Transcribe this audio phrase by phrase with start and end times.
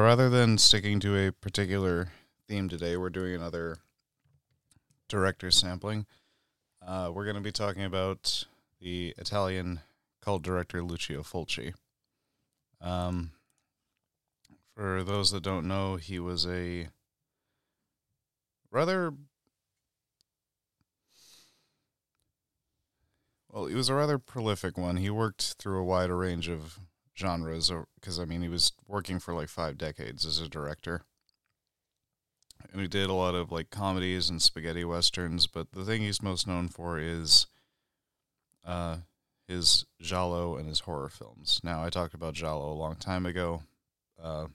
[0.00, 2.12] rather than sticking to a particular
[2.46, 3.78] theme today, we're doing another
[5.08, 6.06] director sampling.
[6.86, 8.44] Uh, we're going to be talking about
[8.80, 9.80] the Italian
[10.20, 11.74] cult director Lucio Fulci.
[12.80, 13.32] Um,
[14.74, 16.88] for those that don't know, he was a
[18.70, 19.12] rather
[23.50, 24.98] well, he was a rather prolific one.
[24.98, 26.78] He worked through a wider range of
[27.18, 31.02] genres because I mean he was working for like five decades as a director.
[32.72, 36.22] And he did a lot of like comedies and spaghetti westerns, but the thing he's
[36.22, 37.46] most known for is
[38.64, 38.98] uh
[39.46, 41.60] his giallo and his horror films.
[41.64, 43.62] Now I talked about giallo a long time ago.
[44.22, 44.46] Uh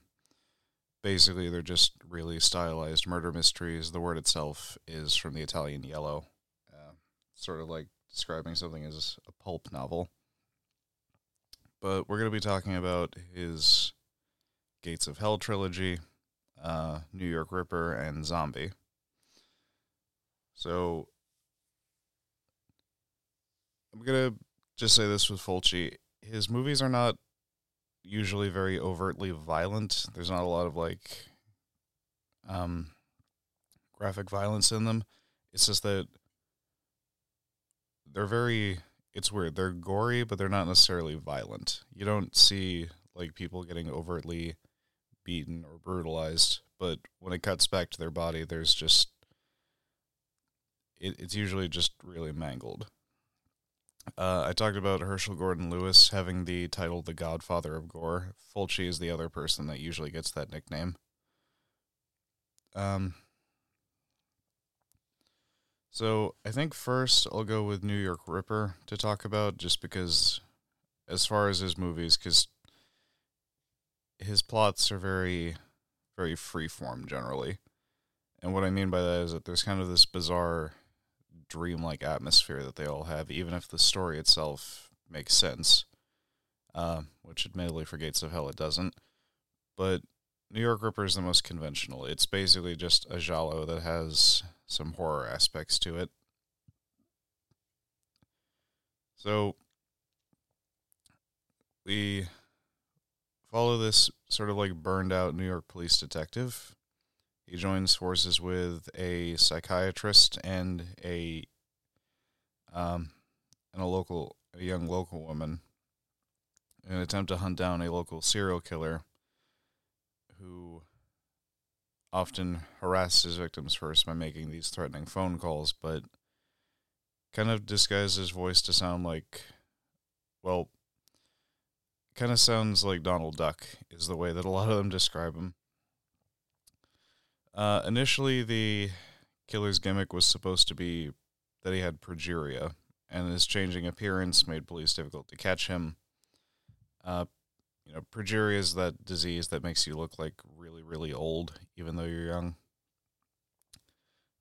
[1.02, 3.92] basically they're just really stylized murder mysteries.
[3.92, 6.28] The word itself is from the Italian yellow,
[6.72, 6.92] uh,
[7.34, 10.10] sort of like describing something as a pulp novel.
[11.84, 13.92] But we're going to be talking about his
[14.82, 15.98] Gates of Hell trilogy,
[16.62, 18.70] uh, New York Ripper, and Zombie.
[20.54, 21.08] So
[23.92, 24.38] I'm going to
[24.78, 25.96] just say this with Fulci.
[26.22, 27.16] His movies are not
[28.02, 30.06] usually very overtly violent.
[30.14, 31.26] There's not a lot of like
[32.48, 32.92] um
[33.92, 35.04] graphic violence in them.
[35.52, 36.08] It's just that
[38.10, 38.78] they're very
[39.14, 39.54] it's weird.
[39.54, 41.82] They're gory, but they're not necessarily violent.
[41.94, 44.56] You don't see like people getting overtly
[45.24, 49.08] beaten or brutalized, but when it cuts back to their body, there's just
[51.00, 52.86] it, it's usually just really mangled.
[54.18, 58.32] Uh, I talked about Herschell Gordon Lewis having the title The Godfather of Gore.
[58.54, 60.96] Fulci is the other person that usually gets that nickname.
[62.76, 63.14] Um,
[65.94, 70.40] so I think first I'll go with New York Ripper to talk about, just because,
[71.06, 72.48] as far as his movies, because
[74.18, 75.54] his plots are very,
[76.16, 77.58] very freeform generally.
[78.42, 80.72] And what I mean by that is that there's kind of this bizarre
[81.48, 85.84] dreamlike atmosphere that they all have, even if the story itself makes sense.
[86.74, 88.96] Uh, which, admittedly, for Gates of Hell, it doesn't.
[89.76, 90.02] But
[90.50, 92.04] New York Ripper is the most conventional.
[92.04, 96.10] It's basically just a giallo that has some horror aspects to it.
[99.16, 99.56] So
[101.84, 102.26] we
[103.50, 106.74] follow this sort of like burned out New York police detective
[107.46, 111.44] he joins forces with a psychiatrist and a
[112.72, 113.10] um,
[113.72, 115.60] and a local a young local woman
[116.86, 119.02] in an attempt to hunt down a local serial killer
[120.40, 120.82] who
[122.14, 126.04] often harasses his victims first by making these threatening phone calls, but
[127.32, 129.42] kind of disguises his voice to sound like
[130.44, 130.68] well
[132.14, 135.34] kind of sounds like Donald Duck is the way that a lot of them describe
[135.34, 135.54] him.
[137.52, 138.90] Uh, initially, the
[139.48, 141.10] killer's gimmick was supposed to be
[141.62, 142.74] that he had progeria,
[143.10, 145.96] and his changing appearance made police difficult to catch him.
[147.04, 147.24] Uh,
[147.86, 151.96] you know, progeria is that disease that makes you look like really, really old, even
[151.96, 152.56] though you're young.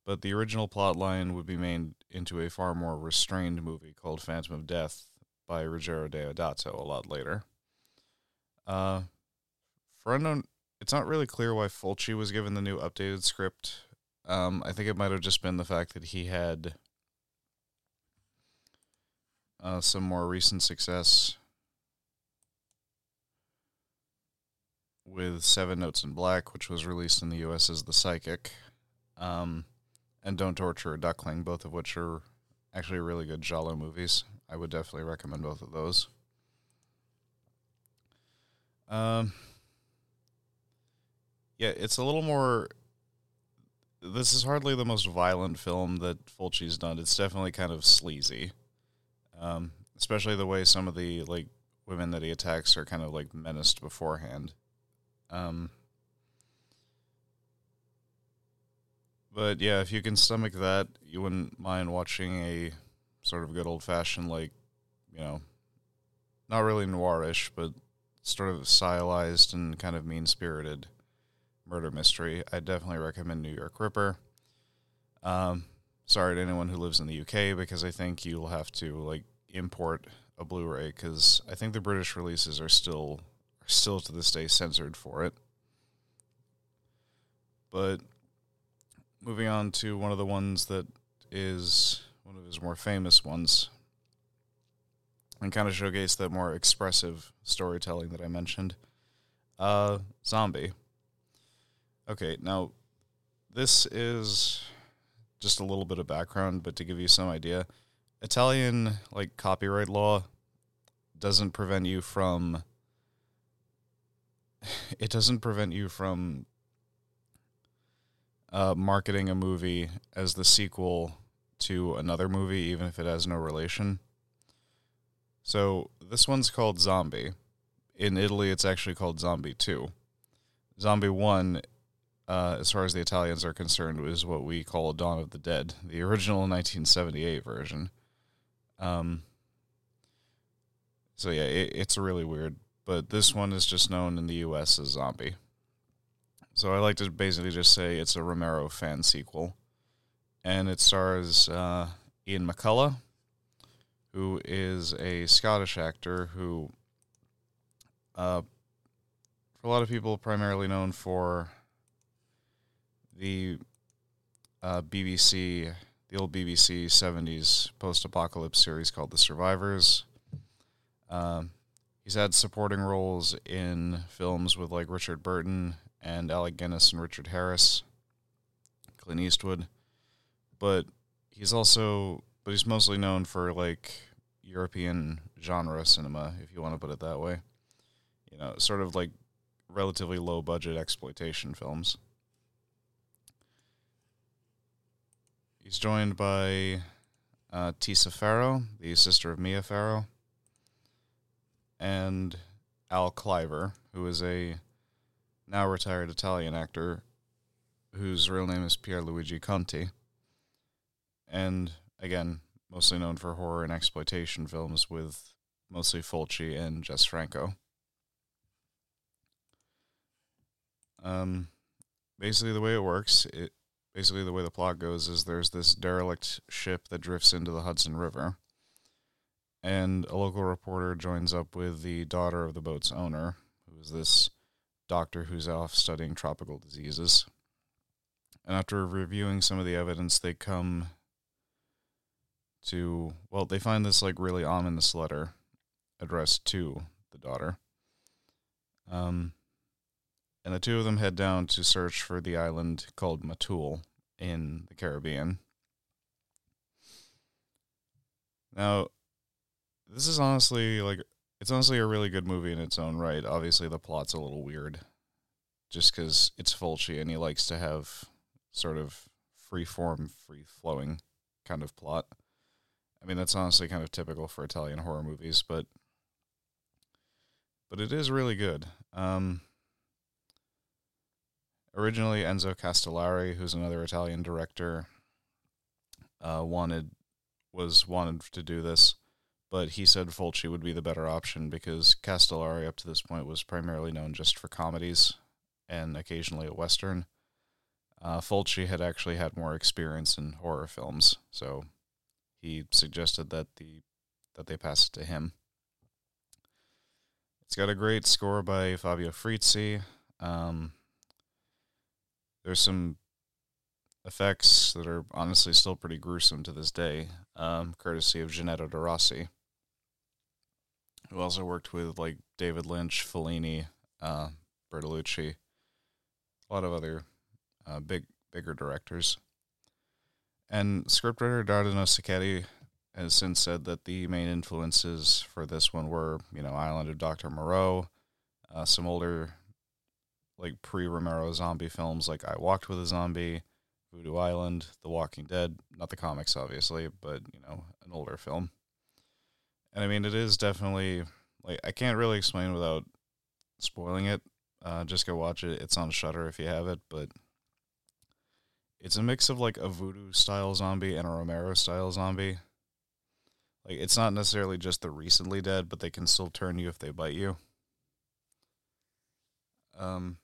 [0.06, 4.22] But the original plot line would be made into a far more restrained movie called
[4.22, 5.08] Phantom of Death
[5.48, 7.44] by Ruggero Deodato a lot later.
[8.66, 9.04] Uh,
[10.02, 10.44] for unknown
[10.84, 13.84] it's not really clear why Fulci was given the new updated script.
[14.26, 16.74] Um, I think it might have just been the fact that he had
[19.64, 21.38] uh, some more recent success
[25.14, 27.70] with Seven Notes in Black, which was released in the U.S.
[27.70, 28.52] as The Psychic,
[29.18, 29.66] um,
[30.24, 32.22] and Don't Torture a Duckling, both of which are
[32.74, 34.24] actually really good giallo movies.
[34.50, 36.08] I would definitely recommend both of those.
[38.90, 39.34] Um,
[41.58, 42.68] yeah, it's a little more.
[44.02, 47.00] This is hardly the most violent film that Fulci's done.
[47.00, 48.52] It's definitely kind of sleazy,
[49.40, 51.48] um, especially the way some of the like
[51.86, 54.54] women that he attacks are kind of like menaced beforehand.
[55.34, 55.72] Um,
[59.34, 62.72] but yeah, if you can stomach that, you wouldn't mind watching a
[63.24, 64.52] sort of good old fashioned like,
[65.12, 65.42] you know,
[66.50, 67.72] not really noirish, but
[68.22, 70.86] sort of stylized and kind of mean spirited
[71.66, 74.18] murder mystery, I definitely recommend New York Ripper.
[75.24, 75.66] Um,
[76.06, 79.24] sorry to anyone who lives in the UK because I think you'll have to like
[79.50, 80.06] import
[80.38, 83.22] a Blu-ray because I think the British releases are still
[83.64, 85.34] are still to this day censored for it.
[87.72, 87.98] But
[89.22, 90.86] moving on to one of the ones that
[91.32, 93.70] is one of his more famous ones
[95.42, 98.76] and kind of showcase that more expressive storytelling that I mentioned.
[99.60, 100.72] Uh, Zombie.
[102.08, 102.72] Okay, now
[103.54, 104.64] this is
[105.40, 107.66] just a little bit of background, but to give you some idea,
[108.22, 110.24] Italian like copyright law
[111.18, 112.64] doesn't prevent you from
[115.00, 116.46] it doesn't prevent you from
[118.52, 121.18] uh, marketing a movie as the sequel
[121.60, 124.00] to another movie, even if it has no relation.
[125.42, 127.32] So this one's called Zombie.
[127.96, 129.90] In Italy, it's actually called Zombie 2.
[130.80, 131.62] Zombie 1,
[132.28, 135.38] uh, as far as the Italians are concerned, is what we call Dawn of the
[135.38, 137.90] Dead, the original 1978 version.
[138.80, 139.24] Um,
[141.16, 142.56] so yeah, it, it's a really weird.
[142.86, 144.78] But this one is just known in the U.S.
[144.78, 145.36] as Zombie.
[146.54, 149.56] So I like to basically just say it's a Romero fan sequel,
[150.44, 151.88] and it stars uh,
[152.28, 152.96] Ian McCulloch,
[154.14, 156.72] who is a Scottish actor who,
[158.16, 158.42] uh,
[159.60, 161.50] for a lot of people, primarily known for
[163.18, 163.58] the
[164.62, 165.74] uh, BBC,
[166.10, 170.06] the old BBC 70s post apocalypse series called The Survivors.
[171.10, 171.50] Um,
[172.04, 177.28] he's had supporting roles in films with like Richard Burton and Alec Guinness and Richard
[177.28, 177.84] Harris,
[178.98, 179.68] Clint Eastwood.
[180.60, 180.86] But
[181.32, 183.92] he's also but he's mostly known for like
[184.42, 187.40] European genre cinema, if you want to put it that way.
[188.32, 189.12] You know, sort of like
[189.70, 191.98] relatively low budget exploitation films.
[195.64, 196.82] He's joined by
[197.52, 200.08] uh, Tisa Farrow, the sister of Mia Farrow,
[201.84, 202.38] and
[202.90, 204.56] Al Cliver, who is a
[205.46, 207.04] now retired Italian actor
[207.94, 209.90] whose real name is Pierluigi Conti.
[211.28, 212.40] And again,
[212.72, 215.34] mostly known for horror and exploitation films with
[215.70, 217.56] mostly Fulci and Jess Franco.
[221.04, 221.50] Um,
[222.18, 223.52] basically, the way it works, it
[223.94, 227.64] basically the way the plot goes is there's this derelict ship that drifts into the
[227.64, 228.38] Hudson River,
[229.64, 233.92] and a local reporter joins up with the daughter of the boat's owner, who is
[233.92, 234.30] this
[234.90, 237.26] doctor who's off studying tropical diseases.
[238.46, 240.90] And after reviewing some of the evidence, they come
[242.68, 245.34] to well, they find this like really ominous letter
[246.00, 247.58] addressed to the daughter.
[248.92, 249.32] Um,
[250.44, 253.82] and the two of them head down to search for the island called Matul
[254.20, 255.40] in the Caribbean.
[258.54, 258.90] Now,
[259.94, 261.00] this is honestly like
[261.40, 263.26] it's honestly a really good movie in its own right.
[263.26, 264.80] Obviously, the plot's a little weird,
[265.70, 268.06] just because it's Fulci and he likes to have
[268.52, 271.00] sort of free form, free flowing
[271.46, 272.06] kind of plot.
[273.02, 275.66] I mean, that's honestly kind of typical for Italian horror movies, but
[277.70, 278.66] but it is really good.
[278.94, 279.42] Um,
[281.76, 284.86] originally, Enzo Castellari, who's another Italian director,
[286.22, 286.92] uh, wanted
[287.52, 288.96] was wanted to do this,
[289.54, 293.28] but he said Fulci would be the better option because Castellari, up to this point,
[293.28, 295.14] was primarily known just for comedies
[295.70, 297.06] and occasionally a western.
[298.02, 301.66] Uh, Fulci had actually had more experience in horror films, so
[302.42, 303.84] he suggested that the
[304.36, 305.34] that they pass it to him.
[307.46, 309.82] It's got a great score by Fabio Frizzi.
[310.20, 310.72] Um,
[312.44, 312.98] there's some
[314.04, 318.78] effects that are honestly still pretty gruesome to this day, um, courtesy of Giannetto De
[318.80, 319.30] Rossi,
[321.10, 323.68] who also worked with like David Lynch, Fellini,
[324.02, 324.30] uh,
[324.72, 325.36] Bertolucci,
[326.50, 327.04] a lot of other
[327.66, 329.18] uh, big bigger directors.
[330.50, 332.46] And scriptwriter Dardano Sacchetti
[332.96, 336.98] has since said that the main influences for this one were, you know, Island of
[336.98, 337.30] Dr.
[337.30, 337.88] Moreau,
[338.54, 339.34] uh, some older,
[340.38, 343.42] like pre Romero zombie films like I Walked with a Zombie,
[343.92, 348.52] Voodoo Island, The Walking Dead, not the comics, obviously, but, you know, an older film.
[349.74, 351.04] And I mean, it is definitely,
[351.44, 352.86] like, I can't really explain without
[353.60, 354.22] spoiling it.
[354.64, 355.62] Uh, just go watch it.
[355.62, 357.10] It's on Shudder if you have it, but
[358.80, 362.38] it's a mix of like a voodoo style zombie and a Romero style zombie.
[363.68, 366.80] Like it's not necessarily just the recently dead, but they can still turn you if
[366.80, 367.38] they bite you.
[369.78, 370.18] Um,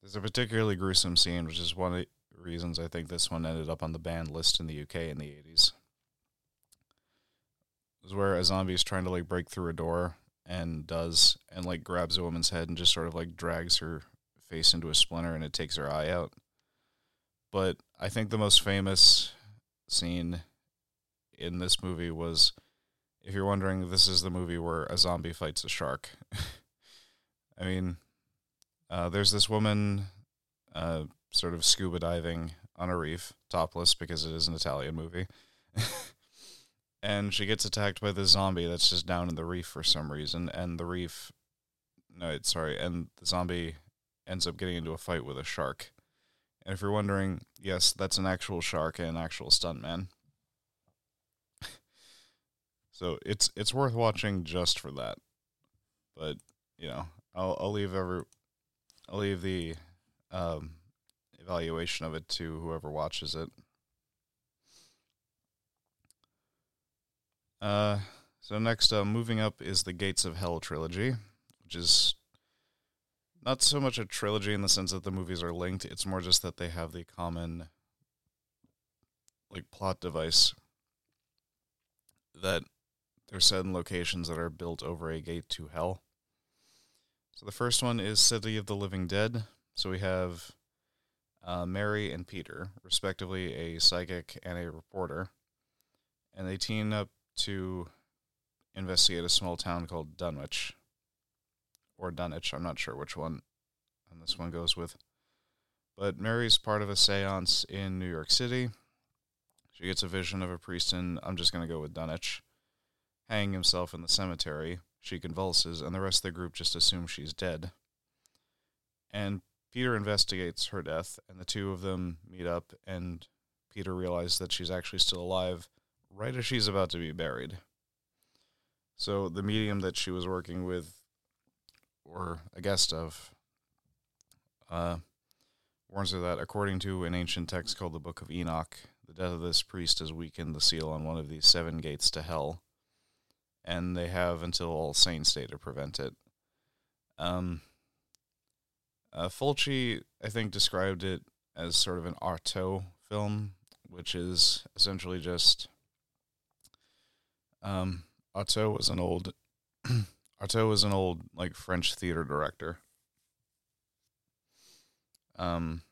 [0.00, 3.46] there's a particularly gruesome scene, which is one of the reasons I think this one
[3.46, 5.72] ended up on the banned list in the UK in the 80s.
[8.04, 11.64] Was where a zombie is trying to like break through a door and does and
[11.64, 14.02] like grabs a woman's head and just sort of like drags her
[14.48, 16.32] face into a splinter and it takes her eye out.
[17.50, 19.32] But I think the most famous
[19.88, 20.42] scene
[21.38, 22.52] in this movie was
[23.22, 26.10] if you're wondering, this is the movie where a zombie fights a shark.
[27.58, 27.96] I mean,
[28.90, 30.06] uh, there's this woman
[30.74, 35.26] uh, sort of scuba diving on a reef, topless because it is an Italian movie.
[37.04, 40.10] and she gets attacked by the zombie that's just down in the reef for some
[40.10, 40.48] reason.
[40.48, 41.30] And the reef,
[42.16, 43.74] no, it's sorry, and the zombie
[44.26, 45.92] ends up getting into a fight with a shark.
[46.64, 50.06] And if you're wondering, yes, that's an actual shark and an actual stuntman.
[52.90, 55.18] so it's it's worth watching just for that.
[56.16, 56.38] But
[56.78, 58.22] you know, I'll I'll leave every
[59.10, 59.74] I'll leave the
[60.30, 60.70] um,
[61.38, 63.50] evaluation of it to whoever watches it.
[67.64, 67.98] Uh,
[68.42, 71.14] so next, uh, moving up is the Gates of Hell trilogy,
[71.62, 72.14] which is
[73.42, 75.86] not so much a trilogy in the sense that the movies are linked.
[75.86, 77.68] It's more just that they have the common
[79.50, 80.52] like plot device
[82.34, 82.64] that
[83.30, 86.02] they're set in locations that are built over a gate to hell.
[87.34, 89.44] So the first one is City of the Living Dead.
[89.74, 90.50] So we have
[91.42, 95.30] uh, Mary and Peter, respectively, a psychic and a reporter,
[96.34, 97.88] and they team up to
[98.74, 100.74] investigate a small town called Dunwich
[101.96, 102.52] or Dunwich.
[102.52, 103.42] I'm not sure which one
[104.14, 104.96] and this one goes with.
[105.96, 108.70] But Mary's part of a seance in New York City.
[109.72, 112.42] She gets a vision of a priest in, I'm just going to go with Dunwich,
[113.28, 114.80] hanging himself in the cemetery.
[115.00, 117.72] She convulses, and the rest of the group just assume she's dead.
[119.12, 123.26] And Peter investigates her death, and the two of them meet up, and
[123.72, 125.68] Peter realizes that she's actually still alive
[126.14, 127.58] right as she's about to be buried.
[128.96, 130.94] So the medium that she was working with
[132.04, 133.34] or a guest of,
[134.70, 134.98] uh,
[135.88, 139.32] warns her that according to an ancient text called the Book of Enoch, the death
[139.32, 142.62] of this priest has weakened the seal on one of these seven gates to hell,
[143.64, 146.14] and they have until All Saints Day to prevent it.
[147.18, 147.60] Um,
[149.12, 151.22] uh, Fulci, I think, described it
[151.56, 153.52] as sort of an Artaud film,
[153.88, 155.68] which is essentially just.
[157.64, 158.04] Um,
[158.36, 159.32] Artaud was an old
[160.40, 162.78] Artaud was an old like French theater director.
[165.36, 165.82] Um,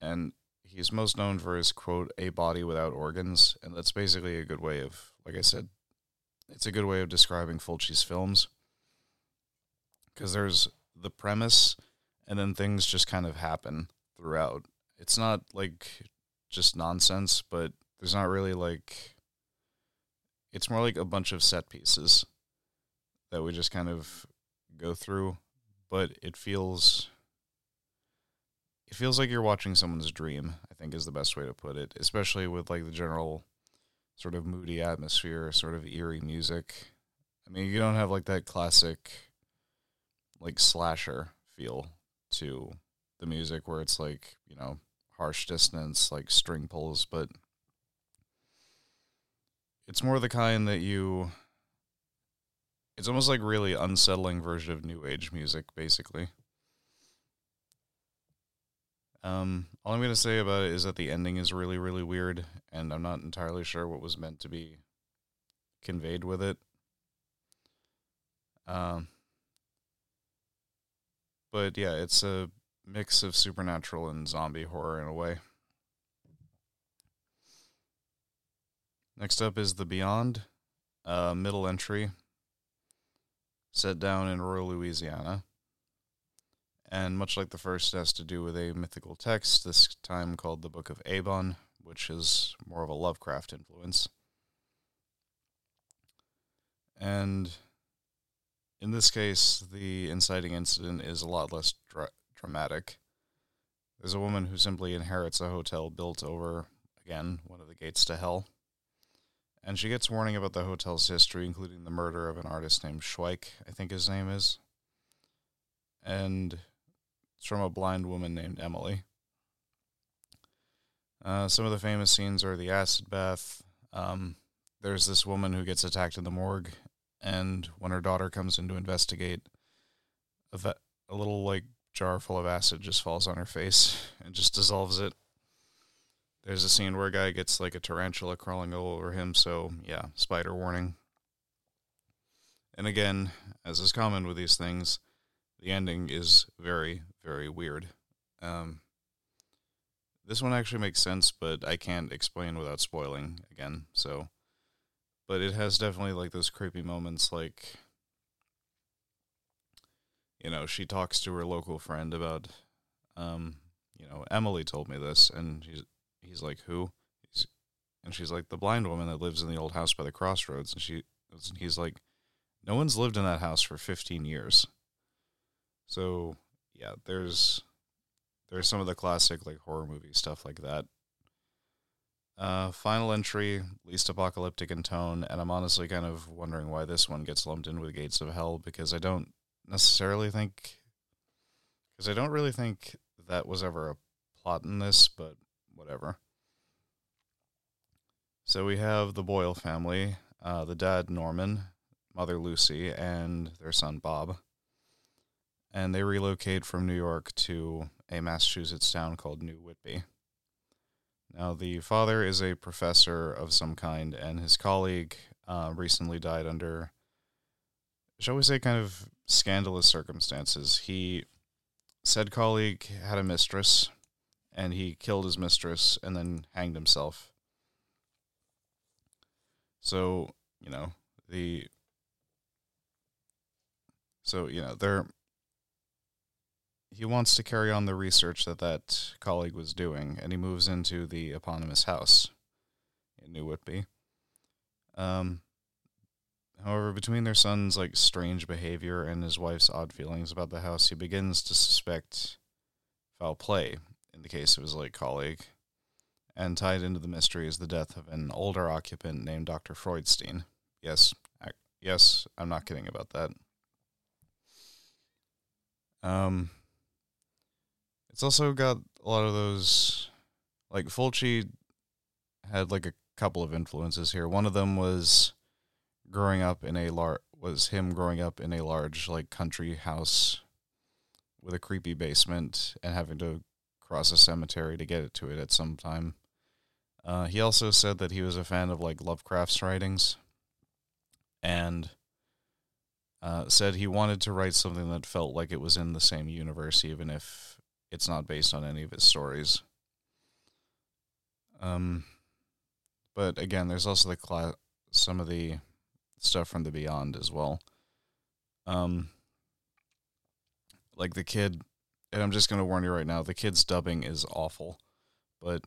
[0.00, 4.44] and he's most known for his quote "a body without organs," and that's basically a
[4.44, 5.68] good way of, like I said,
[6.48, 8.48] it's a good way of describing Fulci's films
[10.14, 11.76] because there's the premise,
[12.26, 14.64] and then things just kind of happen throughout.
[14.98, 16.04] It's not like
[16.48, 19.16] just nonsense, but there's not really like.
[20.52, 22.26] It's more like a bunch of set pieces
[23.30, 24.26] that we just kind of
[24.76, 25.38] go through,
[25.90, 27.08] but it feels
[28.86, 31.76] it feels like you're watching someone's dream, I think is the best way to put
[31.76, 33.44] it, especially with like the general
[34.16, 36.92] sort of moody atmosphere, sort of eerie music.
[37.46, 39.10] I mean, you don't have like that classic
[40.40, 41.86] like slasher feel
[42.32, 42.72] to
[43.20, 44.78] the music where it's like, you know,
[45.16, 47.28] harsh dissonance, like string pulls, but
[49.90, 51.32] it's more the kind that you
[52.96, 56.28] it's almost like really unsettling version of new age music, basically.
[59.24, 62.46] Um, all I'm gonna say about it is that the ending is really, really weird,
[62.70, 64.76] and I'm not entirely sure what was meant to be
[65.82, 66.56] conveyed with it.
[68.68, 69.08] Um,
[71.50, 72.48] but yeah, it's a
[72.86, 75.38] mix of supernatural and zombie horror in a way.
[79.16, 80.42] Next up is The Beyond,
[81.04, 82.10] uh, middle entry
[83.72, 85.44] set down in rural Louisiana.
[86.90, 90.62] And much like the first, has to do with a mythical text, this time called
[90.62, 94.08] the Book of Eibon, which is more of a Lovecraft influence.
[96.98, 97.50] And
[98.80, 102.98] in this case, the inciting incident is a lot less dra- dramatic.
[104.00, 106.66] There's a woman who simply inherits a hotel built over,
[107.04, 108.46] again, one of the gates to hell
[109.62, 113.02] and she gets warning about the hotel's history, including the murder of an artist named
[113.02, 114.58] Schweick, I think his name is.
[116.02, 116.58] And
[117.36, 119.02] it's from a blind woman named Emily.
[121.22, 123.62] Uh, some of the famous scenes are the acid bath.
[123.92, 124.36] Um,
[124.80, 126.70] there's this woman who gets attacked in the morgue,
[127.20, 129.42] and when her daughter comes in to investigate,
[130.52, 130.72] a, ve-
[131.08, 134.98] a little like jar full of acid just falls on her face and just dissolves
[134.98, 135.12] it.
[136.44, 139.72] There's a scene where a guy gets like a tarantula crawling all over him, so
[139.84, 140.94] yeah, spider warning.
[142.76, 143.32] And again,
[143.64, 145.00] as is common with these things,
[145.60, 147.88] the ending is very, very weird.
[148.40, 148.80] Um,
[150.26, 153.86] this one actually makes sense, but I can't explain without spoiling again.
[153.92, 154.28] So,
[155.28, 157.74] but it has definitely like those creepy moments, like
[160.42, 162.48] you know, she talks to her local friend about,
[163.16, 163.56] um,
[163.98, 165.84] you know, Emily told me this, and he's
[166.30, 166.90] he's like, who?
[167.22, 167.46] He's,
[168.04, 170.72] and she's like, the blind woman that lives in the old house by the crossroads,
[170.72, 171.96] and she, and he's like,
[172.66, 174.66] no one's lived in that house for fifteen years.
[175.86, 176.36] So
[176.74, 177.62] yeah, there's
[178.50, 180.84] there's some of the classic like horror movie stuff like that.
[182.38, 187.06] Uh, final entry, least apocalyptic in tone, and I'm honestly kind of wondering why this
[187.06, 189.32] one gets lumped in with Gates of Hell because I don't
[189.66, 190.78] necessarily think
[191.92, 192.96] because I don't really think
[193.28, 193.96] that was ever a
[194.42, 195.34] plot in this, but
[195.80, 196.18] whatever.
[198.44, 201.62] So we have the Boyle family, uh, the dad Norman,
[202.14, 204.36] mother Lucy, and their son Bob.
[205.72, 210.02] And they relocate from New York to a Massachusetts town called New Whitby.
[211.32, 216.46] Now, the father is a professor of some kind, and his colleague uh, recently died
[216.46, 216.90] under,
[218.18, 220.78] shall we say, kind of scandalous circumstances.
[220.78, 221.24] He
[222.02, 223.90] said colleague had a mistress,
[224.54, 227.32] and he killed his mistress and then hanged himself.
[229.80, 230.30] So
[230.60, 230.92] you know
[231.28, 231.66] the.
[234.22, 235.06] So you know they're.
[236.92, 240.66] He wants to carry on the research that that colleague was doing, and he moves
[240.66, 242.30] into the eponymous house
[243.24, 243.84] in New Whitby.
[244.96, 245.40] Um,
[246.64, 250.88] However, between their son's like strange behavior and his wife's odd feelings about the house,
[250.88, 252.38] he begins to suspect
[253.18, 253.76] foul play
[254.20, 255.40] in the case of his late colleague.
[256.36, 259.74] And tied into the mystery is the death of an older occupant named Dr.
[259.74, 260.44] Freudstein.
[260.82, 261.48] Yes, I,
[261.80, 263.30] yes, I'm not kidding about that.
[266.02, 266.50] Um,
[268.10, 270.10] it's also got a lot of those,
[270.70, 271.48] like Fulci
[272.50, 274.28] had like a couple of influences here.
[274.28, 275.34] One of them was
[276.10, 280.40] growing up in a large was him growing up in a large like country house
[281.42, 283.40] with a creepy basement and having to
[283.90, 286.14] cross a cemetery to get it to it at some time.
[287.04, 290.16] Uh, he also said that he was a fan of like Lovecraft's writings,
[291.42, 291.90] and
[293.20, 296.28] uh, said he wanted to write something that felt like it was in the same
[296.28, 297.58] universe, even if
[297.90, 299.62] it's not based on any of his stories.
[301.60, 302.04] Um,
[303.16, 304.54] but again, there's also the cla-
[304.92, 305.56] some of the
[306.18, 307.60] stuff from the Beyond as well.
[308.66, 309.08] Um,
[310.94, 311.62] like the kid,
[312.12, 314.78] and I'm just gonna warn you right now, the kid's dubbing is awful,
[315.40, 315.62] but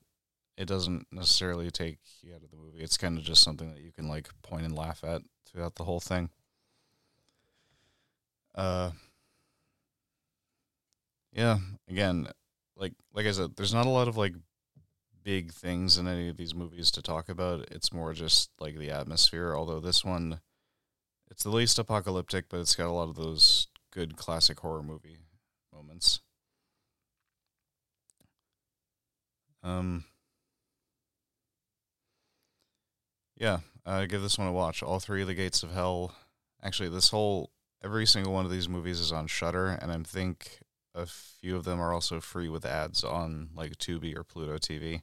[0.58, 2.84] it doesn't necessarily take you out of the movie.
[2.84, 5.84] It's kind of just something that you can like point and laugh at throughout the
[5.84, 6.30] whole thing.
[8.56, 8.92] Uh,
[11.32, 11.58] yeah.
[11.90, 12.28] Again,
[12.76, 14.36] like like I said, there's not a lot of like
[15.24, 17.68] big things in any of these movies to talk about.
[17.72, 19.56] It's more just like the atmosphere.
[19.56, 20.42] Although this one,
[21.32, 25.18] it's the least apocalyptic, but it's got a lot of those good classic horror movie
[25.74, 26.22] moments.
[29.64, 30.04] Um,
[33.38, 34.84] yeah, uh, give this one a watch.
[34.84, 36.14] All three of the Gates of Hell.
[36.62, 37.52] Actually, this whole
[37.84, 40.60] every single one of these movies is on Shudder, and I think
[40.96, 45.02] a few of them are also free with ads on like Tubi or Pluto TV.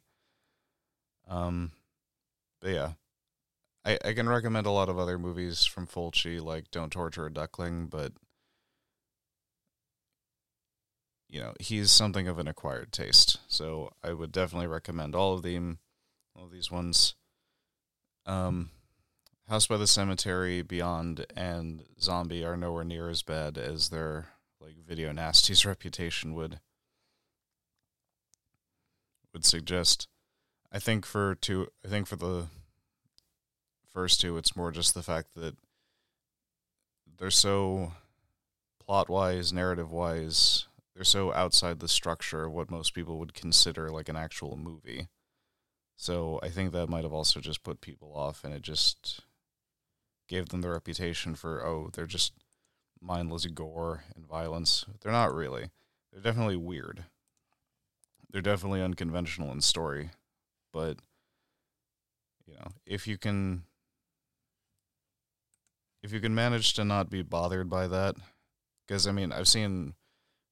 [1.29, 1.73] Um,
[2.61, 2.93] but yeah,
[3.85, 7.33] I, I can recommend a lot of other movies from Fulci, like Don't Torture a
[7.33, 8.13] Duckling, but
[11.31, 13.39] you know he's something of an acquired taste.
[13.49, 15.79] So I would definitely recommend all of them,
[16.35, 17.15] all of these ones.
[18.27, 18.71] Um,
[19.49, 24.29] House by the Cemetery, Beyond, and Zombie are nowhere near as bad as their
[24.61, 26.61] like video nasty's reputation would
[29.33, 30.09] would suggest.
[30.73, 32.47] I think for two, I think for the
[33.93, 35.57] first two, it's more just the fact that
[37.19, 37.93] they're so
[38.79, 43.91] plot wise, narrative wise, they're so outside the structure of what most people would consider
[43.91, 45.09] like an actual movie.
[45.97, 49.21] So I think that might have also just put people off, and it just
[50.29, 52.33] gave them the reputation for oh they're just
[53.01, 54.85] mindless gore and violence.
[55.01, 55.71] They're not really.
[56.13, 57.05] They're definitely weird.
[58.31, 60.11] They're definitely unconventional in story,
[60.73, 60.99] but
[62.47, 63.65] you know, if you can
[66.03, 68.17] if you can manage to not be bothered by that
[68.87, 69.95] because I mean, I've seen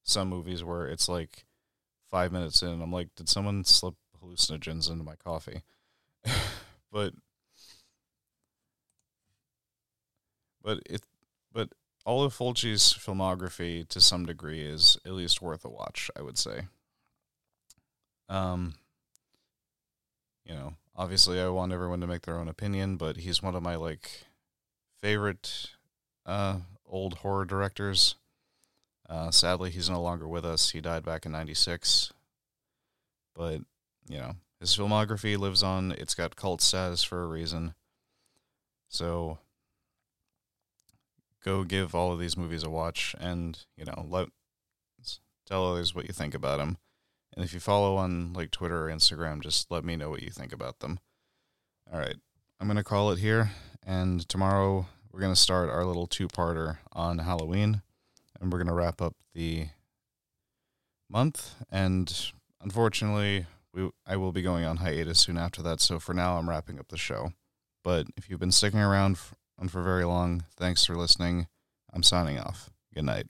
[0.03, 1.45] some movies where it's like
[2.11, 5.61] 5 minutes in I'm like, did someone slip hallucinogens into my coffee?
[6.91, 7.13] but
[10.61, 11.01] but it
[11.51, 11.69] but
[12.05, 16.37] all of Fulci's filmography to some degree is at least worth a watch, I would
[16.37, 16.61] say.
[18.27, 18.75] Um,
[20.45, 23.63] you know, obviously I want everyone to make their own opinion, but he's one of
[23.63, 24.25] my like
[25.01, 25.71] favorite
[26.25, 28.15] uh, old horror directors.
[29.09, 30.69] Uh, sadly, he's no longer with us.
[30.69, 32.13] He died back in '96,
[33.35, 33.61] but
[34.07, 35.91] you know his filmography lives on.
[35.93, 37.73] It's got cult status for a reason.
[38.87, 39.39] So
[41.43, 44.29] go give all of these movies a watch, and you know let
[45.49, 46.77] tell others what you think about them.
[47.35, 50.29] And if you follow on like Twitter or Instagram, just let me know what you
[50.29, 50.99] think about them.
[51.91, 52.15] All right.
[52.59, 53.51] I'm to call it here.
[53.85, 57.81] And tomorrow we're to start our little two parter on Halloween.
[58.39, 59.67] And we're going to wrap up the
[61.09, 61.55] month.
[61.71, 65.81] And unfortunately, we, I will be going on hiatus soon after that.
[65.81, 67.33] So for now, I'm wrapping up the show.
[67.83, 69.35] But if you've been sticking around for,
[69.67, 71.47] for very long, thanks for listening.
[71.93, 72.69] I'm signing off.
[72.93, 73.27] Good night.